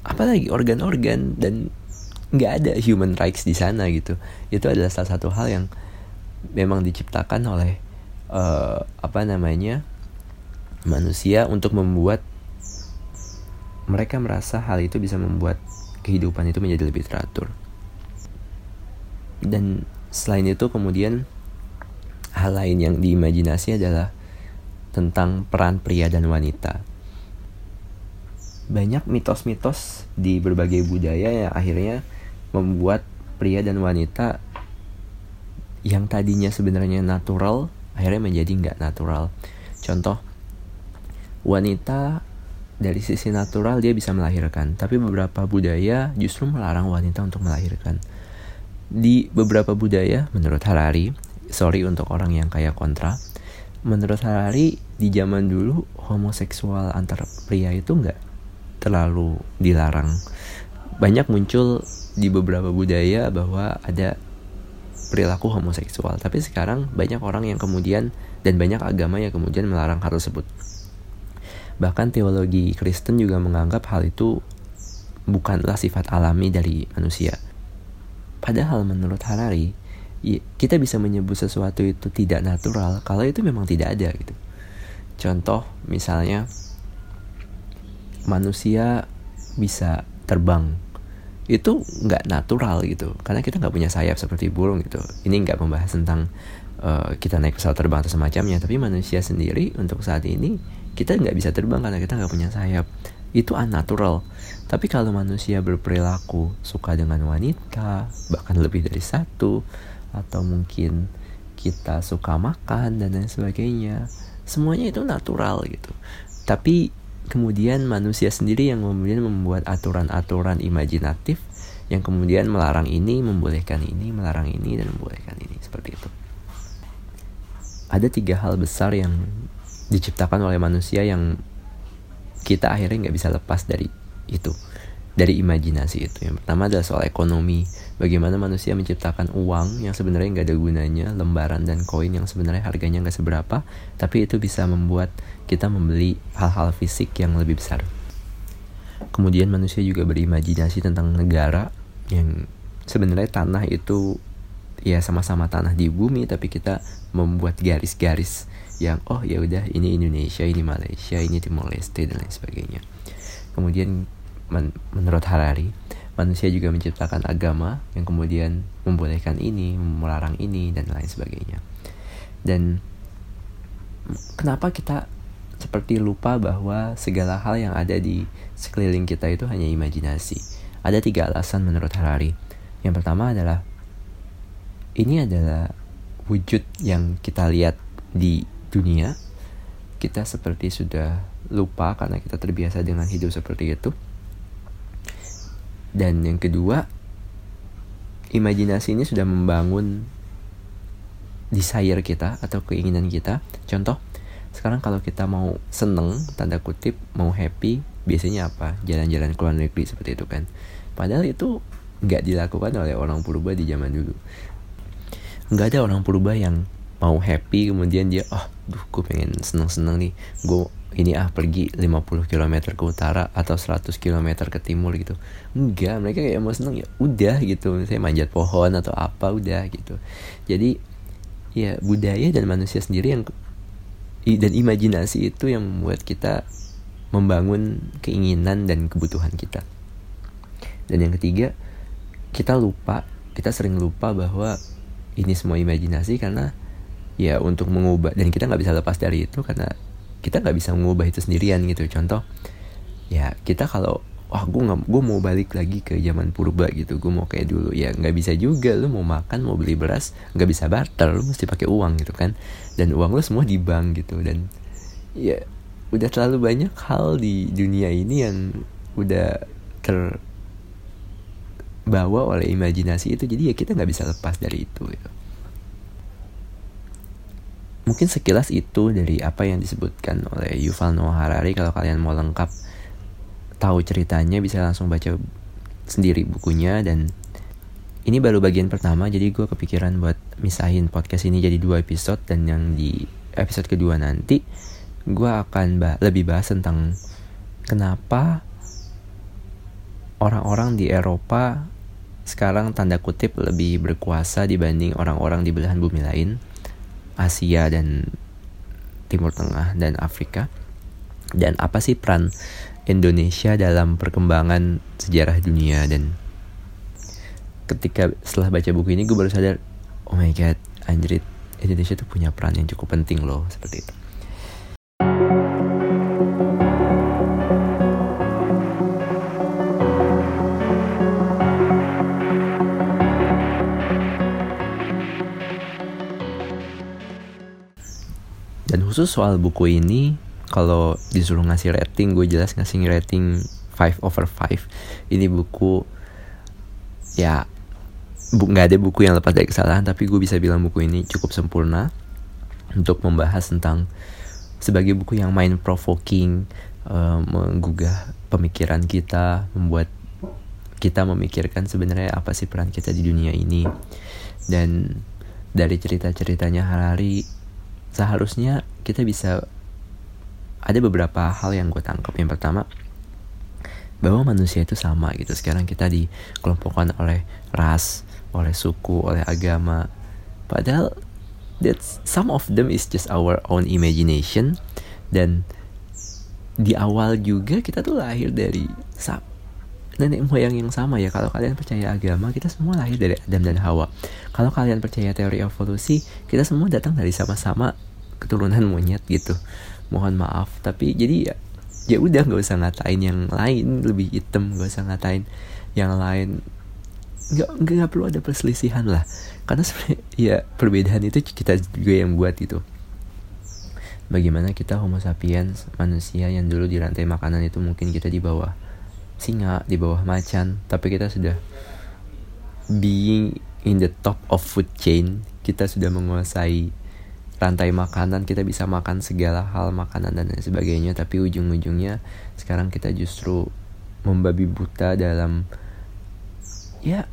apalagi 0.01 0.49
organ-organ 0.49 1.37
dan 1.37 1.69
nggak 2.31 2.53
ada 2.63 2.73
human 2.81 3.13
rights 3.21 3.45
di 3.45 3.53
sana 3.53 3.91
gitu. 3.93 4.17
Itu 4.49 4.73
adalah 4.73 4.89
salah 4.89 5.19
satu 5.19 5.29
hal 5.29 5.47
yang 5.53 5.65
memang 6.57 6.81
diciptakan 6.81 7.45
oleh 7.45 7.90
uh, 8.31 8.87
apa 9.03 9.21
namanya 9.27 9.83
manusia 10.87 11.45
untuk 11.51 11.77
membuat 11.77 12.25
mereka 13.91 14.23
merasa 14.23 14.63
hal 14.63 14.81
itu 14.81 15.03
bisa 15.03 15.19
membuat 15.19 15.59
kehidupan 16.07 16.49
itu 16.49 16.63
menjadi 16.63 16.89
lebih 16.89 17.05
teratur. 17.05 17.51
Dan 19.43 19.85
selain 20.15 20.47
itu 20.47 20.71
kemudian 20.71 21.27
hal 22.33 22.55
lain 22.55 22.79
yang 22.79 22.95
diimajinasi 23.03 23.83
adalah 23.83 24.15
tentang 24.95 25.45
peran 25.51 25.83
pria 25.83 26.07
dan 26.07 26.31
wanita. 26.31 26.87
Banyak 28.71 29.11
mitos-mitos 29.11 30.07
di 30.15 30.39
berbagai 30.39 30.87
budaya 30.87 31.51
yang 31.51 31.53
akhirnya 31.53 32.07
membuat 32.55 33.03
pria 33.43 33.67
dan 33.67 33.83
wanita 33.83 34.39
yang 35.83 36.07
tadinya 36.07 36.53
sebenarnya 36.53 37.03
natural 37.03 37.73
akhirnya 38.01 38.25
menjadi 38.25 38.53
nggak 38.57 38.77
natural. 38.81 39.29
Contoh, 39.85 40.17
wanita 41.45 42.25
dari 42.81 43.05
sisi 43.05 43.29
natural 43.29 43.85
dia 43.85 43.93
bisa 43.93 44.17
melahirkan, 44.17 44.73
tapi 44.73 44.97
beberapa 44.97 45.45
budaya 45.45 46.17
justru 46.17 46.49
melarang 46.49 46.89
wanita 46.89 47.21
untuk 47.21 47.45
melahirkan. 47.45 48.01
Di 48.89 49.29
beberapa 49.31 49.77
budaya, 49.77 50.33
menurut 50.33 50.65
Harari, 50.65 51.13
sorry 51.53 51.85
untuk 51.85 52.09
orang 52.09 52.33
yang 52.33 52.49
kayak 52.49 52.73
kontra, 52.73 53.21
menurut 53.85 54.25
Harari 54.25 54.81
di 54.97 55.13
zaman 55.13 55.53
dulu 55.53 55.85
homoseksual 56.09 56.97
antar 56.97 57.29
pria 57.45 57.77
itu 57.77 58.01
nggak 58.01 58.17
terlalu 58.81 59.37
dilarang. 59.61 60.17
Banyak 60.97 61.29
muncul 61.29 61.85
di 62.17 62.33
beberapa 62.33 62.73
budaya 62.73 63.29
bahwa 63.29 63.77
ada 63.85 64.17
perilaku 65.11 65.51
homoseksual, 65.51 66.23
tapi 66.23 66.39
sekarang 66.41 66.87
banyak 66.95 67.19
orang 67.21 67.45
yang 67.45 67.59
kemudian 67.59 68.15
dan 68.47 68.55
banyak 68.57 68.81
agama 68.81 69.19
yang 69.19 69.35
kemudian 69.35 69.67
melarang 69.67 69.99
hal 70.01 70.15
tersebut. 70.15 70.47
Bahkan 71.83 72.15
teologi 72.15 72.73
Kristen 72.79 73.19
juga 73.19 73.43
menganggap 73.43 73.91
hal 73.91 74.07
itu 74.07 74.39
bukanlah 75.27 75.77
sifat 75.77 76.09
alami 76.15 76.49
dari 76.49 76.87
manusia. 76.95 77.37
Padahal 78.41 78.89
menurut 78.89 79.21
Harari, 79.27 79.77
Iya, 80.21 80.45
kita 80.61 80.77
bisa 80.77 81.01
menyebut 81.01 81.33
sesuatu 81.33 81.81
itu 81.81 82.13
tidak 82.13 82.45
natural 82.45 83.01
kalau 83.01 83.25
itu 83.25 83.41
memang 83.41 83.65
tidak 83.65 83.97
ada 83.97 84.13
gitu. 84.13 84.35
Contoh 85.17 85.65
misalnya 85.89 86.45
manusia 88.29 89.09
bisa 89.57 90.05
terbang 90.29 90.77
itu 91.51 91.83
nggak 91.83 92.31
natural 92.31 92.87
gitu 92.87 93.19
karena 93.27 93.43
kita 93.43 93.59
nggak 93.59 93.75
punya 93.75 93.91
sayap 93.91 94.15
seperti 94.17 94.47
burung 94.55 94.79
gitu. 94.87 95.03
Ini 95.27 95.43
nggak 95.43 95.59
membahas 95.59 95.91
tentang 95.91 96.31
uh, 96.79 97.19
kita 97.19 97.43
naik 97.43 97.59
pesawat 97.59 97.75
terbang 97.75 98.07
atau 98.07 98.13
semacamnya, 98.15 98.63
tapi 98.63 98.79
manusia 98.79 99.19
sendiri 99.19 99.75
untuk 99.75 100.07
saat 100.07 100.23
ini 100.31 100.63
kita 100.95 101.19
nggak 101.19 101.35
bisa 101.35 101.51
terbang 101.51 101.83
karena 101.83 101.99
kita 101.99 102.15
nggak 102.15 102.31
punya 102.31 102.49
sayap. 102.55 102.87
Itu 103.35 103.59
unnatural. 103.59 104.23
Tapi 104.71 104.87
kalau 104.87 105.11
manusia 105.11 105.59
berperilaku 105.63 106.55
suka 106.63 106.95
dengan 106.95 107.23
wanita, 107.27 108.11
bahkan 108.31 108.57
lebih 108.59 108.87
dari 108.87 109.03
satu, 109.03 109.63
atau 110.15 110.41
mungkin 110.43 111.07
kita 111.55 112.01
suka 112.01 112.41
makan 112.41 112.99
dan 112.99 113.13
lain 113.13 113.29
sebagainya 113.29 114.09
semuanya 114.49 114.91
itu 114.91 115.05
natural 115.05 115.63
gitu 115.69 115.93
tapi 116.49 116.91
kemudian 117.31 117.87
manusia 117.87 118.29
sendiri 118.29 118.69
yang 118.69 118.83
kemudian 118.83 119.23
membuat 119.23 119.65
aturan-aturan 119.71 120.59
imajinatif 120.59 121.39
yang 121.91 122.03
kemudian 122.03 122.51
melarang 122.51 122.87
ini 122.87 123.23
membolehkan 123.23 123.83
ini 123.83 124.11
melarang 124.11 124.51
ini 124.51 124.79
dan 124.79 124.91
membolehkan 124.95 125.39
ini. 125.39 125.57
Seperti 125.63 125.95
itu. 125.95 126.09
Ada 127.91 128.07
tiga 128.11 128.39
hal 128.43 128.59
besar 128.59 128.95
yang 128.95 129.15
diciptakan 129.91 130.47
oleh 130.47 130.59
manusia 130.59 131.03
yang 131.03 131.39
kita 132.47 132.71
akhirnya 132.71 133.07
nggak 133.09 133.17
bisa 133.19 133.29
lepas 133.31 133.67
dari 133.67 133.91
itu 134.31 134.55
dari 135.15 135.43
imajinasi 135.43 135.99
itu. 136.07 136.19
Yang 136.31 136.43
pertama 136.43 136.71
adalah 136.71 136.87
soal 136.87 137.03
ekonomi. 137.05 137.67
Bagaimana 138.01 138.41
manusia 138.41 138.73
menciptakan 138.73 139.35
uang 139.35 139.85
yang 139.85 139.93
sebenarnya 139.93 140.41
nggak 140.41 140.47
ada 140.49 140.57
gunanya, 140.57 141.07
lembaran 141.13 141.67
dan 141.67 141.85
koin 141.85 142.15
yang 142.15 142.25
sebenarnya 142.25 142.65
harganya 142.65 143.03
nggak 143.05 143.17
seberapa, 143.17 143.67
tapi 144.01 144.25
itu 144.25 144.41
bisa 144.41 144.65
membuat 144.65 145.13
kita 145.51 145.69
membeli 145.69 146.17
hal-hal 146.39 146.73
fisik 146.73 147.13
yang 147.21 147.37
lebih 147.37 147.61
besar. 147.61 147.83
Kemudian 149.11 149.51
manusia 149.51 149.85
juga 149.85 150.07
berimajinasi 150.07 150.85
tentang 150.85 151.13
negara 151.13 151.73
yang 152.09 152.47
sebenarnya 152.85 153.29
tanah 153.29 153.65
itu 153.69 154.17
ya 154.81 155.05
sama-sama 155.05 155.51
tanah 155.51 155.77
di 155.77 155.93
bumi, 155.93 156.25
tapi 156.25 156.49
kita 156.49 156.81
membuat 157.13 157.61
garis-garis 157.61 158.49
yang 158.81 158.97
oh 159.13 159.21
ya 159.21 159.45
udah 159.45 159.69
ini 159.77 160.01
Indonesia, 160.01 160.49
ini 160.49 160.65
Malaysia, 160.65 161.21
ini 161.21 161.37
Timor 161.37 161.69
Leste 161.69 162.09
dan 162.09 162.17
lain 162.17 162.33
sebagainya. 162.33 162.81
Kemudian 163.53 164.09
men 164.51 164.75
menurut 164.93 165.25
Harari, 165.25 165.71
manusia 166.21 166.53
juga 166.53 166.69
menciptakan 166.69 167.25
agama 167.25 167.81
yang 167.97 168.05
kemudian 168.05 168.67
membolehkan 168.85 169.41
ini, 169.41 169.79
melarang 169.81 170.37
ini, 170.37 170.69
dan 170.75 170.85
lain 170.93 171.09
sebagainya. 171.09 171.65
Dan 172.45 172.85
kenapa 174.37 174.69
kita 174.69 175.09
seperti 175.57 175.97
lupa 175.97 176.37
bahwa 176.37 176.93
segala 177.01 177.41
hal 177.41 177.57
yang 177.57 177.73
ada 177.73 177.97
di 177.97 178.29
sekeliling 178.53 179.09
kita 179.09 179.33
itu 179.33 179.49
hanya 179.49 179.65
imajinasi? 179.65 180.37
Ada 180.85 181.01
tiga 181.01 181.33
alasan 181.33 181.65
menurut 181.65 181.93
Harari. 181.97 182.37
Yang 182.85 183.01
pertama 183.01 183.33
adalah 183.33 183.65
ini 184.97 185.25
adalah 185.25 185.73
wujud 186.29 186.65
yang 186.85 187.17
kita 187.25 187.49
lihat 187.49 187.81
di 188.13 188.45
dunia. 188.69 189.17
Kita 190.01 190.25
seperti 190.25 190.73
sudah 190.73 191.21
lupa 191.53 191.93
karena 191.97 192.21
kita 192.21 192.41
terbiasa 192.41 192.81
dengan 192.81 193.05
hidup 193.05 193.29
seperti 193.33 193.77
itu 193.77 193.93
dan 195.91 196.23
yang 196.23 196.39
kedua, 196.39 196.87
imajinasi 198.31 198.95
ini 198.95 199.03
sudah 199.03 199.27
membangun 199.27 200.07
desire 201.51 202.01
kita 202.07 202.39
atau 202.39 202.63
keinginan 202.63 203.11
kita. 203.11 203.43
Contoh, 203.67 203.99
sekarang 204.55 204.79
kalau 204.79 205.03
kita 205.03 205.27
mau 205.27 205.59
seneng, 205.75 206.23
tanda 206.39 206.63
kutip, 206.63 206.95
mau 207.19 207.35
happy, 207.35 207.83
biasanya 208.07 208.51
apa? 208.51 208.79
Jalan-jalan 208.87 209.35
ke 209.35 209.41
luar 209.43 209.55
negeri 209.59 209.83
seperti 209.87 210.15
itu 210.15 210.25
kan. 210.31 210.47
Padahal 210.95 211.27
itu 211.27 211.59
nggak 212.01 212.23
dilakukan 212.23 212.73
oleh 212.79 212.95
orang 212.95 213.21
purba 213.27 213.53
di 213.53 213.67
zaman 213.67 213.91
dulu. 213.91 214.15
Nggak 215.51 215.75
ada 215.75 215.79
orang 215.83 216.07
purba 216.07 216.39
yang 216.39 216.65
mau 217.01 217.17
happy 217.17 217.73
kemudian 217.73 218.13
dia 218.13 218.29
oh 218.29 218.45
duh 218.69 218.85
gue 218.93 219.03
pengen 219.03 219.33
seneng-seneng 219.41 219.97
nih 219.97 220.13
gue 220.45 220.69
ini 220.99 221.15
ah 221.15 221.31
pergi 221.31 221.71
50 221.71 222.27
km 222.27 222.55
ke 222.75 222.83
utara 222.83 223.31
atau 223.31 223.55
100 223.55 223.95
km 223.95 224.29
ke 224.51 224.59
timur 224.59 224.91
gitu. 224.99 225.15
Enggak 225.55 226.03
mereka 226.03 226.19
kayak 226.27 226.43
mau 226.43 226.51
seneng 226.51 226.83
ya 226.83 226.87
udah 226.99 227.39
gitu. 227.47 227.79
Saya 227.87 228.03
manjat 228.03 228.27
pohon 228.35 228.75
atau 228.75 228.91
apa 228.91 229.31
udah 229.31 229.71
gitu. 229.71 230.03
Jadi 230.51 230.83
ya 231.55 231.79
budaya 231.79 232.31
dan 232.35 232.47
manusia 232.51 232.83
sendiri 232.83 233.15
yang 233.15 233.23
dan 234.27 234.53
imajinasi 234.53 235.31
itu 235.31 235.51
yang 235.51 235.63
membuat 235.63 236.03
kita 236.03 236.43
membangun 237.15 237.79
keinginan 238.03 238.67
dan 238.67 238.91
kebutuhan 238.91 239.31
kita. 239.39 239.63
Dan 240.91 241.07
yang 241.07 241.13
ketiga 241.15 241.55
kita 242.35 242.59
lupa 242.59 243.07
kita 243.35 243.55
sering 243.55 243.79
lupa 243.79 244.11
bahwa 244.11 244.59
ini 245.15 245.39
semua 245.39 245.55
imajinasi 245.59 246.19
karena 246.19 246.51
ya 247.15 247.39
untuk 247.39 247.71
mengubah 247.71 248.17
dan 248.19 248.33
kita 248.35 248.51
nggak 248.51 248.61
bisa 248.63 248.75
lepas 248.75 248.97
dari 248.99 249.29
itu 249.29 249.47
karena 249.47 249.71
kita 250.21 250.45
nggak 250.45 250.57
bisa 250.57 250.77
mengubah 250.77 251.09
itu 251.09 251.25
sendirian 251.25 251.65
gitu. 251.67 251.89
Contoh 251.89 252.23
ya 253.11 253.35
kita 253.43 253.67
kalau 253.67 253.99
wah 254.31 254.47
gue 254.47 254.63
nggak 254.63 254.87
gue 254.87 255.03
mau 255.03 255.19
balik 255.19 255.59
lagi 255.59 255.83
ke 255.83 255.99
zaman 255.99 256.31
purba 256.31 256.71
gitu. 256.71 257.03
Gue 257.03 257.11
mau 257.11 257.27
kayak 257.27 257.51
dulu. 257.51 257.75
Ya 257.75 257.91
nggak 257.91 258.15
bisa 258.15 258.31
juga. 258.39 258.79
Lu 258.79 258.87
mau 258.89 259.03
makan 259.03 259.43
mau 259.43 259.59
beli 259.59 259.75
beras 259.75 260.15
nggak 260.39 260.49
bisa 260.49 260.71
barter. 260.71 261.11
Lu 261.11 261.27
mesti 261.27 261.51
pakai 261.51 261.67
uang 261.67 261.99
gitu 262.01 262.15
kan. 262.15 262.39
Dan 262.79 262.95
uang 262.95 263.11
lu 263.17 263.23
semua 263.25 263.43
di 263.43 263.59
bank 263.59 263.99
gitu. 264.05 264.23
Dan 264.23 264.47
ya 265.19 265.43
udah 265.91 266.07
terlalu 266.07 266.39
banyak 266.39 266.71
hal 266.87 267.19
di 267.19 267.51
dunia 267.51 267.91
ini 267.91 268.23
yang 268.23 268.55
udah 268.95 269.43
terbawa 269.83 270.21
oleh 272.39 272.47
imajinasi 272.55 273.19
itu. 273.19 273.27
Jadi 273.27 273.51
ya 273.51 273.55
kita 273.59 273.75
nggak 273.75 273.91
bisa 273.91 274.07
lepas 274.07 274.39
dari 274.39 274.63
itu 274.69 274.87
gitu. 274.87 275.11
Mungkin 277.91 278.07
sekilas 278.07 278.55
itu 278.55 278.95
dari 278.95 279.19
apa 279.19 279.43
yang 279.43 279.59
disebutkan 279.59 280.23
oleh 280.31 280.55
Yuval 280.63 280.95
Noah 280.95 281.27
Harari. 281.27 281.59
Kalau 281.59 281.75
kalian 281.75 281.99
mau 281.99 282.15
lengkap 282.15 282.47
tahu 283.59 283.83
ceritanya 283.83 284.39
bisa 284.39 284.63
langsung 284.63 284.87
baca 284.87 285.19
sendiri 285.91 286.23
bukunya. 286.23 286.87
Dan 286.87 287.11
ini 288.07 288.23
baru 288.23 288.39
bagian 288.39 288.71
pertama 288.71 289.11
jadi 289.11 289.35
gue 289.35 289.51
kepikiran 289.51 289.99
buat 289.99 290.15
misahin 290.39 290.87
podcast 290.87 291.27
ini 291.27 291.43
jadi 291.43 291.59
dua 291.59 291.83
episode. 291.83 292.23
Dan 292.31 292.47
yang 292.47 292.79
di 292.79 293.11
episode 293.35 293.67
kedua 293.67 293.99
nanti 293.99 294.39
gue 295.03 295.33
akan 295.35 295.83
bah 295.83 295.99
lebih 295.99 296.31
bahas 296.31 296.47
tentang 296.47 296.95
kenapa 297.67 298.47
orang-orang 300.23 300.79
di 300.79 300.95
Eropa 300.95 301.67
sekarang 302.23 302.71
tanda 302.71 303.03
kutip 303.03 303.35
lebih 303.35 303.83
berkuasa 303.83 304.47
dibanding 304.47 304.95
orang-orang 304.95 305.43
di 305.43 305.51
belahan 305.51 305.83
bumi 305.83 306.07
lain 306.07 306.39
Asia 307.19 307.71
dan 307.71 308.11
Timur 309.11 309.35
Tengah 309.35 309.75
dan 309.75 309.99
Afrika. 309.99 310.47
Dan 311.31 311.55
apa 311.63 311.79
sih 311.79 311.95
peran 311.95 312.35
Indonesia 312.91 313.55
dalam 313.55 313.95
perkembangan 313.95 314.83
sejarah 314.99 315.39
dunia? 315.39 315.87
Dan 315.87 316.15
ketika 317.71 318.11
setelah 318.27 318.51
baca 318.51 318.71
buku 318.75 318.99
ini 318.99 319.07
gue 319.07 319.15
baru 319.15 319.31
sadar 319.31 319.63
oh 320.11 320.19
my 320.19 320.35
god 320.35 320.59
anjrit 320.91 321.23
Indonesia 321.63 321.95
tuh 321.95 322.09
punya 322.11 322.35
peran 322.35 322.59
yang 322.59 322.67
cukup 322.67 322.99
penting 322.99 323.23
loh 323.23 323.47
seperti 323.47 323.87
itu 323.87 323.95
khusus 339.01 339.17
soal 339.17 339.41
buku 339.41 339.81
ini 339.81 340.13
kalau 340.53 340.93
disuruh 341.17 341.41
ngasih 341.41 341.73
rating 341.73 342.13
gue 342.13 342.29
jelas 342.29 342.53
ngasih 342.53 342.85
rating 342.85 343.41
5 343.81 344.05
over 344.05 344.29
5 344.29 344.61
ini 345.09 345.25
buku 345.25 345.89
ya 347.17 347.49
nggak 348.37 348.69
ada 348.69 348.77
buku 348.77 349.09
yang 349.09 349.17
lepas 349.17 349.33
dari 349.33 349.49
kesalahan 349.49 349.89
tapi 349.89 350.05
gue 350.05 350.21
bisa 350.21 350.37
bilang 350.37 350.61
buku 350.61 350.85
ini 350.85 351.09
cukup 351.09 351.33
sempurna 351.33 351.89
untuk 352.77 353.01
membahas 353.01 353.49
tentang 353.49 353.89
sebagai 354.61 354.93
buku 354.93 355.17
yang 355.17 355.33
mind 355.33 355.65
provoking 355.65 356.45
uh, 356.85 357.25
menggugah 357.25 358.13
pemikiran 358.29 358.85
kita 358.85 359.49
membuat 359.57 359.89
kita 360.77 361.09
memikirkan 361.09 361.65
sebenarnya 361.65 362.13
apa 362.13 362.37
sih 362.37 362.45
peran 362.45 362.69
kita 362.69 362.93
di 362.93 363.01
dunia 363.01 363.33
ini. 363.33 363.65
Dan 364.49 364.89
dari 365.53 365.77
cerita-ceritanya 365.77 366.65
Harari 366.65 367.40
seharusnya 367.91 368.63
kita 368.87 369.03
bisa 369.07 369.47
ada 370.61 370.79
beberapa 370.79 371.33
hal 371.33 371.57
yang 371.57 371.73
gue 371.73 371.83
tangkap. 371.83 372.13
Yang 372.17 372.37
pertama 372.37 372.63
bahwa 374.01 374.33
manusia 374.33 374.65
itu 374.65 374.77
sama 374.77 375.13
gitu. 375.17 375.33
Sekarang 375.37 375.69
kita 375.69 375.89
dikelompokkan 375.89 376.97
oleh 376.97 377.25
ras 377.53 378.05
oleh 378.33 378.55
suku 378.55 379.05
oleh 379.05 379.25
agama. 379.27 379.91
Padahal 380.49 380.95
that 381.61 381.79
some 382.05 382.33
of 382.33 382.49
them 382.49 382.73
is 382.73 382.89
just 382.89 383.09
our 383.13 383.39
own 383.49 383.69
imagination. 383.69 384.57
Dan 385.11 385.45
di 386.61 386.77
awal 386.77 387.21
juga 387.21 387.65
kita 387.65 387.81
tuh 387.81 387.99
lahir 387.99 388.31
dari 388.33 388.69
nenek 390.01 390.25
moyang 390.25 390.57
yang 390.57 390.73
sama 390.73 390.97
ya. 390.97 391.13
Kalau 391.13 391.29
kalian 391.29 391.53
percaya 391.53 391.93
agama 391.93 392.33
kita 392.33 392.49
semua 392.49 392.81
lahir 392.81 392.97
dari 392.97 393.21
Adam 393.21 393.43
dan 393.45 393.61
Hawa. 393.61 393.93
Kalau 394.33 394.49
kalian 394.49 394.81
percaya 394.81 395.13
teori 395.13 395.45
evolusi 395.45 396.01
kita 396.27 396.43
semua 396.43 396.73
datang 396.73 396.97
dari 396.97 397.13
sama-sama 397.13 397.77
keturunan 398.17 398.65
monyet 398.65 399.05
gitu. 399.07 399.37
Mohon 399.93 400.25
maaf 400.25 400.49
tapi 400.65 400.97
jadi 400.97 401.33
ya 401.33 401.35
ya 401.89 401.99
udah 402.01 402.25
nggak 402.25 402.41
usah 402.41 402.57
ngatain 402.57 403.01
yang 403.01 403.29
lain 403.29 403.85
lebih 403.85 404.09
hitam 404.09 404.57
nggak 404.57 404.69
usah 404.73 404.89
ngatain 404.89 405.29
yang 405.77 405.93
lain. 406.01 406.41
Nggak 407.31 407.49
nggak 407.61 407.89
perlu 407.93 408.09
ada 408.09 408.25
perselisihan 408.25 408.89
lah. 408.89 409.05
Karena 409.45 409.63
sebenarnya 409.63 410.01
ya 410.33 410.37
perbedaan 410.57 411.05
itu 411.05 411.21
kita 411.21 411.61
juga 411.77 411.93
yang 411.93 412.17
buat 412.17 412.35
itu 412.41 412.65
bagaimana 414.11 414.51
kita 414.51 414.83
homo 414.83 414.99
sapiens 414.99 415.71
manusia 415.79 416.27
yang 416.27 416.51
dulu 416.51 416.67
di 416.67 416.83
rantai 416.83 417.07
makanan 417.07 417.47
itu 417.47 417.63
mungkin 417.63 417.95
kita 417.95 418.11
di 418.11 418.19
bawah 418.19 418.51
singa 419.21 419.63
di 419.69 419.77
bawah 419.77 420.01
macan. 420.03 420.65
Tapi 420.67 420.97
kita 420.97 421.13
sudah 421.13 421.37
being 422.73 423.37
in 423.69 423.77
the 423.77 423.93
top 424.01 424.17
of 424.33 424.41
food 424.41 424.67
chain. 424.81 425.21
Kita 425.45 425.69
sudah 425.69 425.93
menguasai 425.93 426.73
rantai 427.37 427.71
makanan. 427.71 428.25
Kita 428.25 428.41
bisa 428.43 428.65
makan 428.65 429.05
segala 429.05 429.45
hal 429.45 429.77
makanan 429.77 430.17
dan 430.17 430.33
lain 430.33 430.41
sebagainya. 430.41 430.97
Tapi 430.97 431.21
ujung-ujungnya 431.21 432.01
sekarang 432.41 432.73
kita 432.73 432.91
justru 432.97 433.45
membabi 434.01 434.49
buta 434.49 434.97
dalam 434.97 435.45
ya 436.81 437.05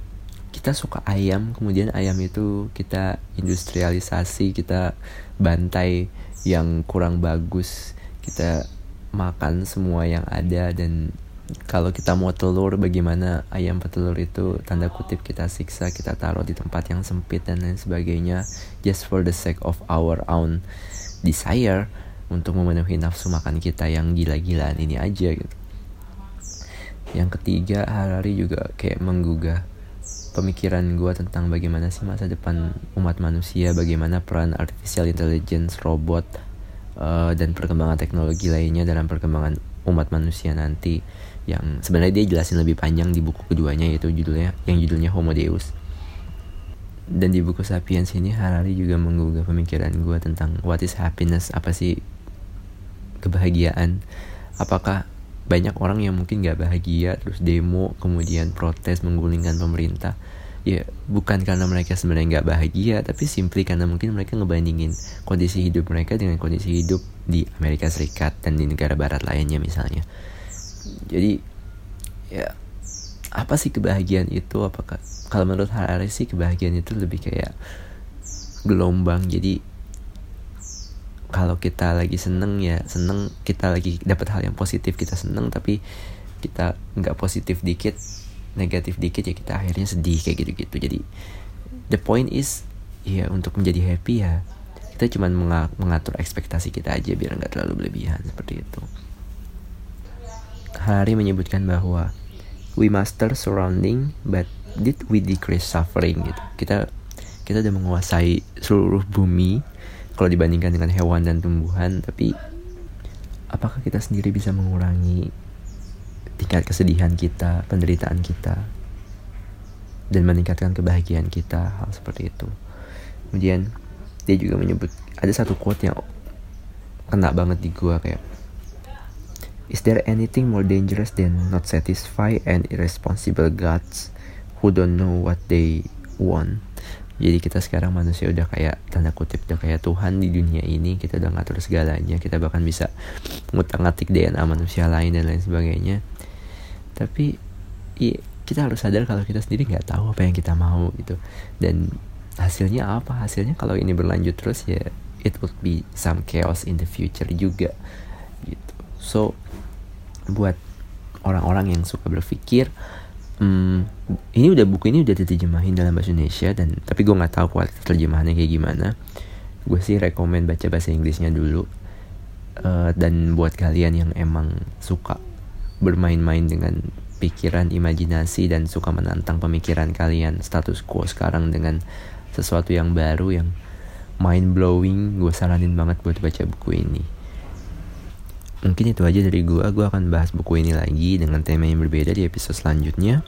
kita 0.55 0.71
suka 0.71 1.03
ayam. 1.03 1.51
Kemudian 1.51 1.91
ayam 1.91 2.15
itu 2.23 2.71
kita 2.71 3.19
industrialisasi 3.35 4.55
kita 4.55 4.95
bantai 5.35 6.07
yang 6.47 6.87
kurang 6.87 7.19
bagus. 7.19 7.91
Kita 8.23 8.67
makan 9.15 9.63
semua 9.63 10.03
yang 10.07 10.23
ada 10.27 10.71
dan 10.75 11.15
kalau 11.63 11.95
kita 11.95 12.11
mau 12.19 12.35
telur 12.35 12.75
bagaimana 12.75 13.47
ayam 13.47 13.79
petelur 13.79 14.15
itu? 14.19 14.59
Tanda 14.67 14.91
kutip 14.91 15.23
kita 15.23 15.47
siksa 15.47 15.95
kita 15.95 16.19
taruh 16.19 16.43
di 16.43 16.51
tempat 16.51 16.91
yang 16.91 17.07
sempit 17.07 17.47
dan 17.47 17.63
lain 17.63 17.79
sebagainya 17.79 18.43
just 18.83 19.07
for 19.07 19.23
the 19.23 19.31
sake 19.31 19.59
of 19.63 19.79
our 19.87 20.19
own 20.27 20.59
desire 21.23 21.87
untuk 22.27 22.59
memenuhi 22.59 22.99
nafsu 22.99 23.31
makan 23.31 23.63
kita 23.63 23.87
yang 23.87 24.11
gila-gilaan 24.11 24.75
ini 24.75 24.99
aja 24.99 25.31
gitu. 25.31 25.55
Yang 27.15 27.39
ketiga 27.39 27.87
Harari 27.87 28.35
juga 28.35 28.67
kayak 28.75 28.99
menggugah 28.99 29.63
pemikiran 30.35 30.83
gue 30.99 31.11
tentang 31.15 31.47
bagaimana 31.47 31.87
sih 31.89 32.03
masa 32.03 32.27
depan 32.27 32.75
umat 32.99 33.17
manusia 33.23 33.73
bagaimana 33.73 34.21
peran 34.21 34.53
artificial 34.53 35.09
intelligence 35.09 35.81
robot 35.81 36.27
uh, 36.99 37.33
dan 37.33 37.57
perkembangan 37.57 37.97
teknologi 37.97 38.51
lainnya 38.51 38.85
dalam 38.85 39.09
perkembangan 39.09 39.57
umat 39.87 40.11
manusia 40.13 40.51
nanti 40.53 41.01
yang 41.47 41.79
sebenarnya 41.79 42.21
dia 42.21 42.37
jelasin 42.37 42.59
lebih 42.59 42.75
panjang 42.75 43.15
di 43.15 43.23
buku 43.23 43.47
keduanya 43.47 43.87
yaitu 43.87 44.11
judulnya 44.11 44.51
yang 44.67 44.77
judulnya 44.83 45.09
Homo 45.15 45.31
Deus. 45.31 45.71
Dan 47.07 47.31
di 47.31 47.39
buku 47.39 47.63
Sapiens 47.63 48.11
ini 48.19 48.35
Harari 48.35 48.75
juga 48.75 48.99
menggugah 48.99 49.47
pemikiran 49.47 49.95
gue 49.95 50.17
tentang 50.19 50.59
what 50.67 50.83
is 50.83 50.99
happiness 50.99 51.47
apa 51.55 51.71
sih 51.71 52.03
kebahagiaan. 53.23 54.03
Apakah 54.59 55.07
banyak 55.47 55.71
orang 55.79 56.03
yang 56.03 56.19
mungkin 56.19 56.43
gak 56.43 56.59
bahagia 56.59 57.15
terus 57.23 57.39
demo 57.39 57.95
kemudian 58.03 58.51
protes 58.51 59.07
menggulingkan 59.07 59.55
pemerintah? 59.55 60.19
Ya 60.67 60.83
bukan 61.07 61.47
karena 61.47 61.63
mereka 61.63 61.95
sebenarnya 61.95 62.43
nggak 62.43 62.47
bahagia 62.51 62.99
tapi 62.99 63.23
simply 63.23 63.63
karena 63.63 63.87
mungkin 63.87 64.11
mereka 64.11 64.35
ngebandingin 64.35 64.91
kondisi 65.23 65.63
hidup 65.63 65.87
mereka 65.87 66.19
dengan 66.19 66.35
kondisi 66.35 66.83
hidup 66.83 66.99
di 67.23 67.47
Amerika 67.55 67.87
Serikat 67.87 68.35
dan 68.43 68.59
di 68.59 68.67
negara 68.67 68.99
barat 68.99 69.23
lainnya 69.23 69.63
misalnya 69.63 70.03
jadi 71.07 71.39
ya 72.27 72.47
apa 73.31 73.55
sih 73.59 73.69
kebahagiaan 73.69 74.31
itu? 74.31 74.63
Apakah 74.63 74.99
kalau 75.27 75.45
menurut 75.47 75.71
Harari 75.71 76.09
sih 76.09 76.25
kebahagiaan 76.25 76.79
itu 76.79 76.95
lebih 76.95 77.21
kayak 77.21 77.53
gelombang. 78.63 79.27
Jadi 79.27 79.59
kalau 81.27 81.59
kita 81.59 81.91
lagi 81.91 82.15
seneng 82.15 82.63
ya 82.63 82.79
seneng 82.87 83.29
kita 83.43 83.71
lagi 83.71 83.99
dapat 84.03 84.31
hal 84.31 84.41
yang 84.47 84.55
positif 84.55 84.95
kita 84.95 85.19
seneng 85.19 85.51
tapi 85.51 85.83
kita 86.39 86.79
nggak 86.95 87.19
positif 87.19 87.59
dikit 87.59 87.99
negatif 88.55 88.95
dikit 88.95 89.27
ya 89.27 89.35
kita 89.35 89.51
akhirnya 89.59 89.85
sedih 89.85 90.19
kayak 90.23 90.37
gitu-gitu. 90.43 90.75
Jadi 90.79 90.99
the 91.91 91.99
point 91.99 92.31
is 92.31 92.63
ya 93.07 93.31
untuk 93.31 93.55
menjadi 93.55 93.95
happy 93.95 94.23
ya 94.23 94.43
kita 94.97 95.13
cuma 95.13 95.29
mengatur 95.77 96.17
ekspektasi 96.17 96.73
kita 96.73 96.97
aja 96.97 97.13
biar 97.13 97.37
nggak 97.37 97.53
terlalu 97.53 97.85
berlebihan 97.85 98.17
seperti 98.25 98.65
itu 98.65 98.81
Hari 100.87 101.19
menyebutkan 101.19 101.67
bahwa 101.67 102.15
we 102.79 102.87
master 102.87 103.35
surrounding 103.35 104.15
but 104.23 104.47
did 104.79 104.95
we 105.11 105.19
decrease 105.19 105.67
suffering 105.67 106.23
gitu. 106.23 106.41
Kita 106.55 106.87
kita 107.43 107.59
udah 107.59 107.73
menguasai 107.75 108.39
seluruh 108.63 109.03
bumi 109.03 109.59
kalau 110.15 110.31
dibandingkan 110.31 110.71
dengan 110.71 110.87
hewan 110.87 111.27
dan 111.27 111.43
tumbuhan 111.43 111.99
tapi 111.99 112.31
apakah 113.51 113.83
kita 113.83 113.99
sendiri 113.99 114.31
bisa 114.31 114.55
mengurangi 114.55 115.27
tingkat 116.39 116.63
kesedihan 116.63 117.11
kita 117.19 117.67
penderitaan 117.67 118.23
kita 118.23 118.63
dan 120.07 120.21
meningkatkan 120.23 120.71
kebahagiaan 120.71 121.27
kita 121.27 121.83
hal 121.83 121.89
seperti 121.91 122.31
itu. 122.31 122.47
Kemudian 123.27 123.67
dia 124.23 124.35
juga 124.39 124.55
menyebut 124.55 124.87
ada 125.19 125.31
satu 125.35 125.51
quote 125.59 125.91
yang 125.91 125.99
kena 127.11 127.35
banget 127.35 127.59
di 127.59 127.75
gua 127.75 127.99
kayak 127.99 128.19
Is 129.67 129.83
there 129.83 129.99
anything 130.07 130.47
more 130.47 130.63
dangerous 130.63 131.11
than 131.11 131.51
not 131.51 131.67
satisfy 131.67 132.39
and 132.47 132.63
irresponsible 132.71 133.51
gods 133.51 134.15
who 134.63 134.71
don't 134.71 134.95
know 134.95 135.11
what 135.11 135.37
they 135.51 135.83
want? 136.15 136.63
jadi 137.17 137.41
kita 137.41 137.57
sekarang 137.65 137.97
manusia 137.97 138.29
udah 138.29 138.45
kayak 138.45 138.77
tanda 138.93 139.09
kutip 139.09 139.41
udah 139.49 139.57
kayak 139.57 139.81
Tuhan 139.81 140.21
di 140.21 140.29
dunia 140.29 140.61
ini. 140.61 141.01
Kita 141.01 141.17
udah 141.17 141.33
ngatur 141.33 141.57
segalanya. 141.57 142.21
Kita 142.21 142.37
bahkan 142.37 142.61
bisa 142.61 142.93
ngutang 143.49 143.89
ngatik 143.89 144.13
DNA 144.13 144.37
manusia 144.45 144.85
lain 144.85 145.17
dan 145.17 145.25
lain 145.25 145.41
sebagainya. 145.41 146.05
Tapi 146.93 147.41
iya, 147.97 148.21
kita 148.45 148.69
harus 148.69 148.85
sadar 148.85 149.09
kalau 149.09 149.25
kita 149.25 149.41
sendiri 149.41 149.65
nggak 149.65 149.89
tahu 149.89 150.13
apa 150.13 150.29
yang 150.29 150.33
kita 150.37 150.53
mau 150.53 150.93
gitu. 150.93 151.17
Dan 151.57 151.89
hasilnya 152.37 153.01
apa? 153.01 153.25
Hasilnya 153.25 153.57
kalau 153.57 153.73
ini 153.73 153.97
berlanjut 153.97 154.37
terus 154.37 154.69
ya 154.69 154.85
it 155.25 155.41
would 155.41 155.57
be 155.65 155.81
some 155.97 156.21
chaos 156.29 156.69
in 156.69 156.77
the 156.77 156.85
future 156.85 157.25
juga 157.33 157.73
so 159.07 159.31
buat 160.27 160.59
orang-orang 161.23 161.79
yang 161.79 161.83
suka 161.87 162.11
berpikir 162.11 162.67
hmm, 163.39 163.87
ini 164.35 164.47
udah 164.51 164.67
buku 164.67 164.91
ini 164.91 165.07
udah 165.07 165.15
diterjemahin 165.15 165.73
dalam 165.79 165.95
bahasa 165.95 166.11
Indonesia 166.11 166.51
dan 166.51 166.75
tapi 166.83 167.07
gue 167.07 167.15
nggak 167.15 167.33
tahu 167.39 167.47
kualitas 167.47 167.83
terjemahannya 167.87 168.35
kayak 168.35 168.51
gimana. 168.51 168.87
Gue 169.67 169.79
sih 169.83 169.99
rekomend 169.99 170.47
baca 170.47 170.67
bahasa 170.71 170.95
Inggrisnya 170.95 171.31
dulu 171.31 171.67
uh, 172.63 172.91
dan 172.95 173.35
buat 173.35 173.55
kalian 173.55 173.93
yang 173.95 174.11
emang 174.15 174.51
suka 174.79 175.19
bermain-main 175.83 176.47
dengan 176.47 176.81
pikiran 177.17 177.73
imajinasi 177.73 178.49
dan 178.49 178.69
suka 178.69 178.93
menantang 178.93 179.41
pemikiran 179.41 179.89
kalian 179.91 180.41
status 180.41 180.85
quo 180.85 181.05
sekarang 181.05 181.49
dengan 181.49 181.81
sesuatu 182.33 182.73
yang 182.73 182.93
baru 182.93 183.41
yang 183.41 183.49
mind 184.21 184.53
blowing 184.53 185.17
gue 185.21 185.33
saranin 185.33 185.73
banget 185.73 185.97
buat 186.05 186.17
baca 186.21 186.45
buku 186.45 186.69
ini 186.85 187.16
mungkin 188.65 188.93
itu 188.93 189.05
aja 189.05 189.19
dari 189.21 189.45
gue 189.45 189.65
gue 189.69 189.85
akan 189.85 190.09
bahas 190.09 190.33
buku 190.33 190.65
ini 190.65 190.73
lagi 190.73 191.21
dengan 191.21 191.45
tema 191.45 191.69
yang 191.69 191.81
berbeda 191.81 192.13
di 192.13 192.25
episode 192.25 192.57
selanjutnya 192.57 193.21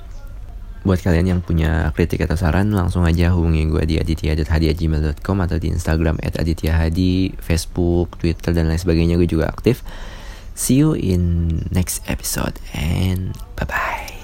buat 0.88 1.04
kalian 1.04 1.38
yang 1.38 1.42
punya 1.44 1.92
kritik 1.92 2.24
atau 2.24 2.40
saran 2.40 2.72
langsung 2.72 3.04
aja 3.04 3.36
hubungi 3.36 3.68
gue 3.68 3.84
di 3.84 3.96
aditya.hadi@gmail.com 4.00 5.38
atau 5.44 5.58
di 5.60 5.68
Instagram 5.76 6.24
@adityahadi, 6.24 7.36
Facebook, 7.36 8.16
Twitter 8.16 8.56
dan 8.56 8.72
lain 8.72 8.80
sebagainya 8.80 9.20
gue 9.20 9.28
juga 9.28 9.52
aktif. 9.52 9.84
See 10.56 10.80
you 10.80 10.96
in 10.96 11.64
next 11.72 12.04
episode 12.08 12.56
and 12.72 13.36
bye 13.60 13.68
bye. 13.68 14.19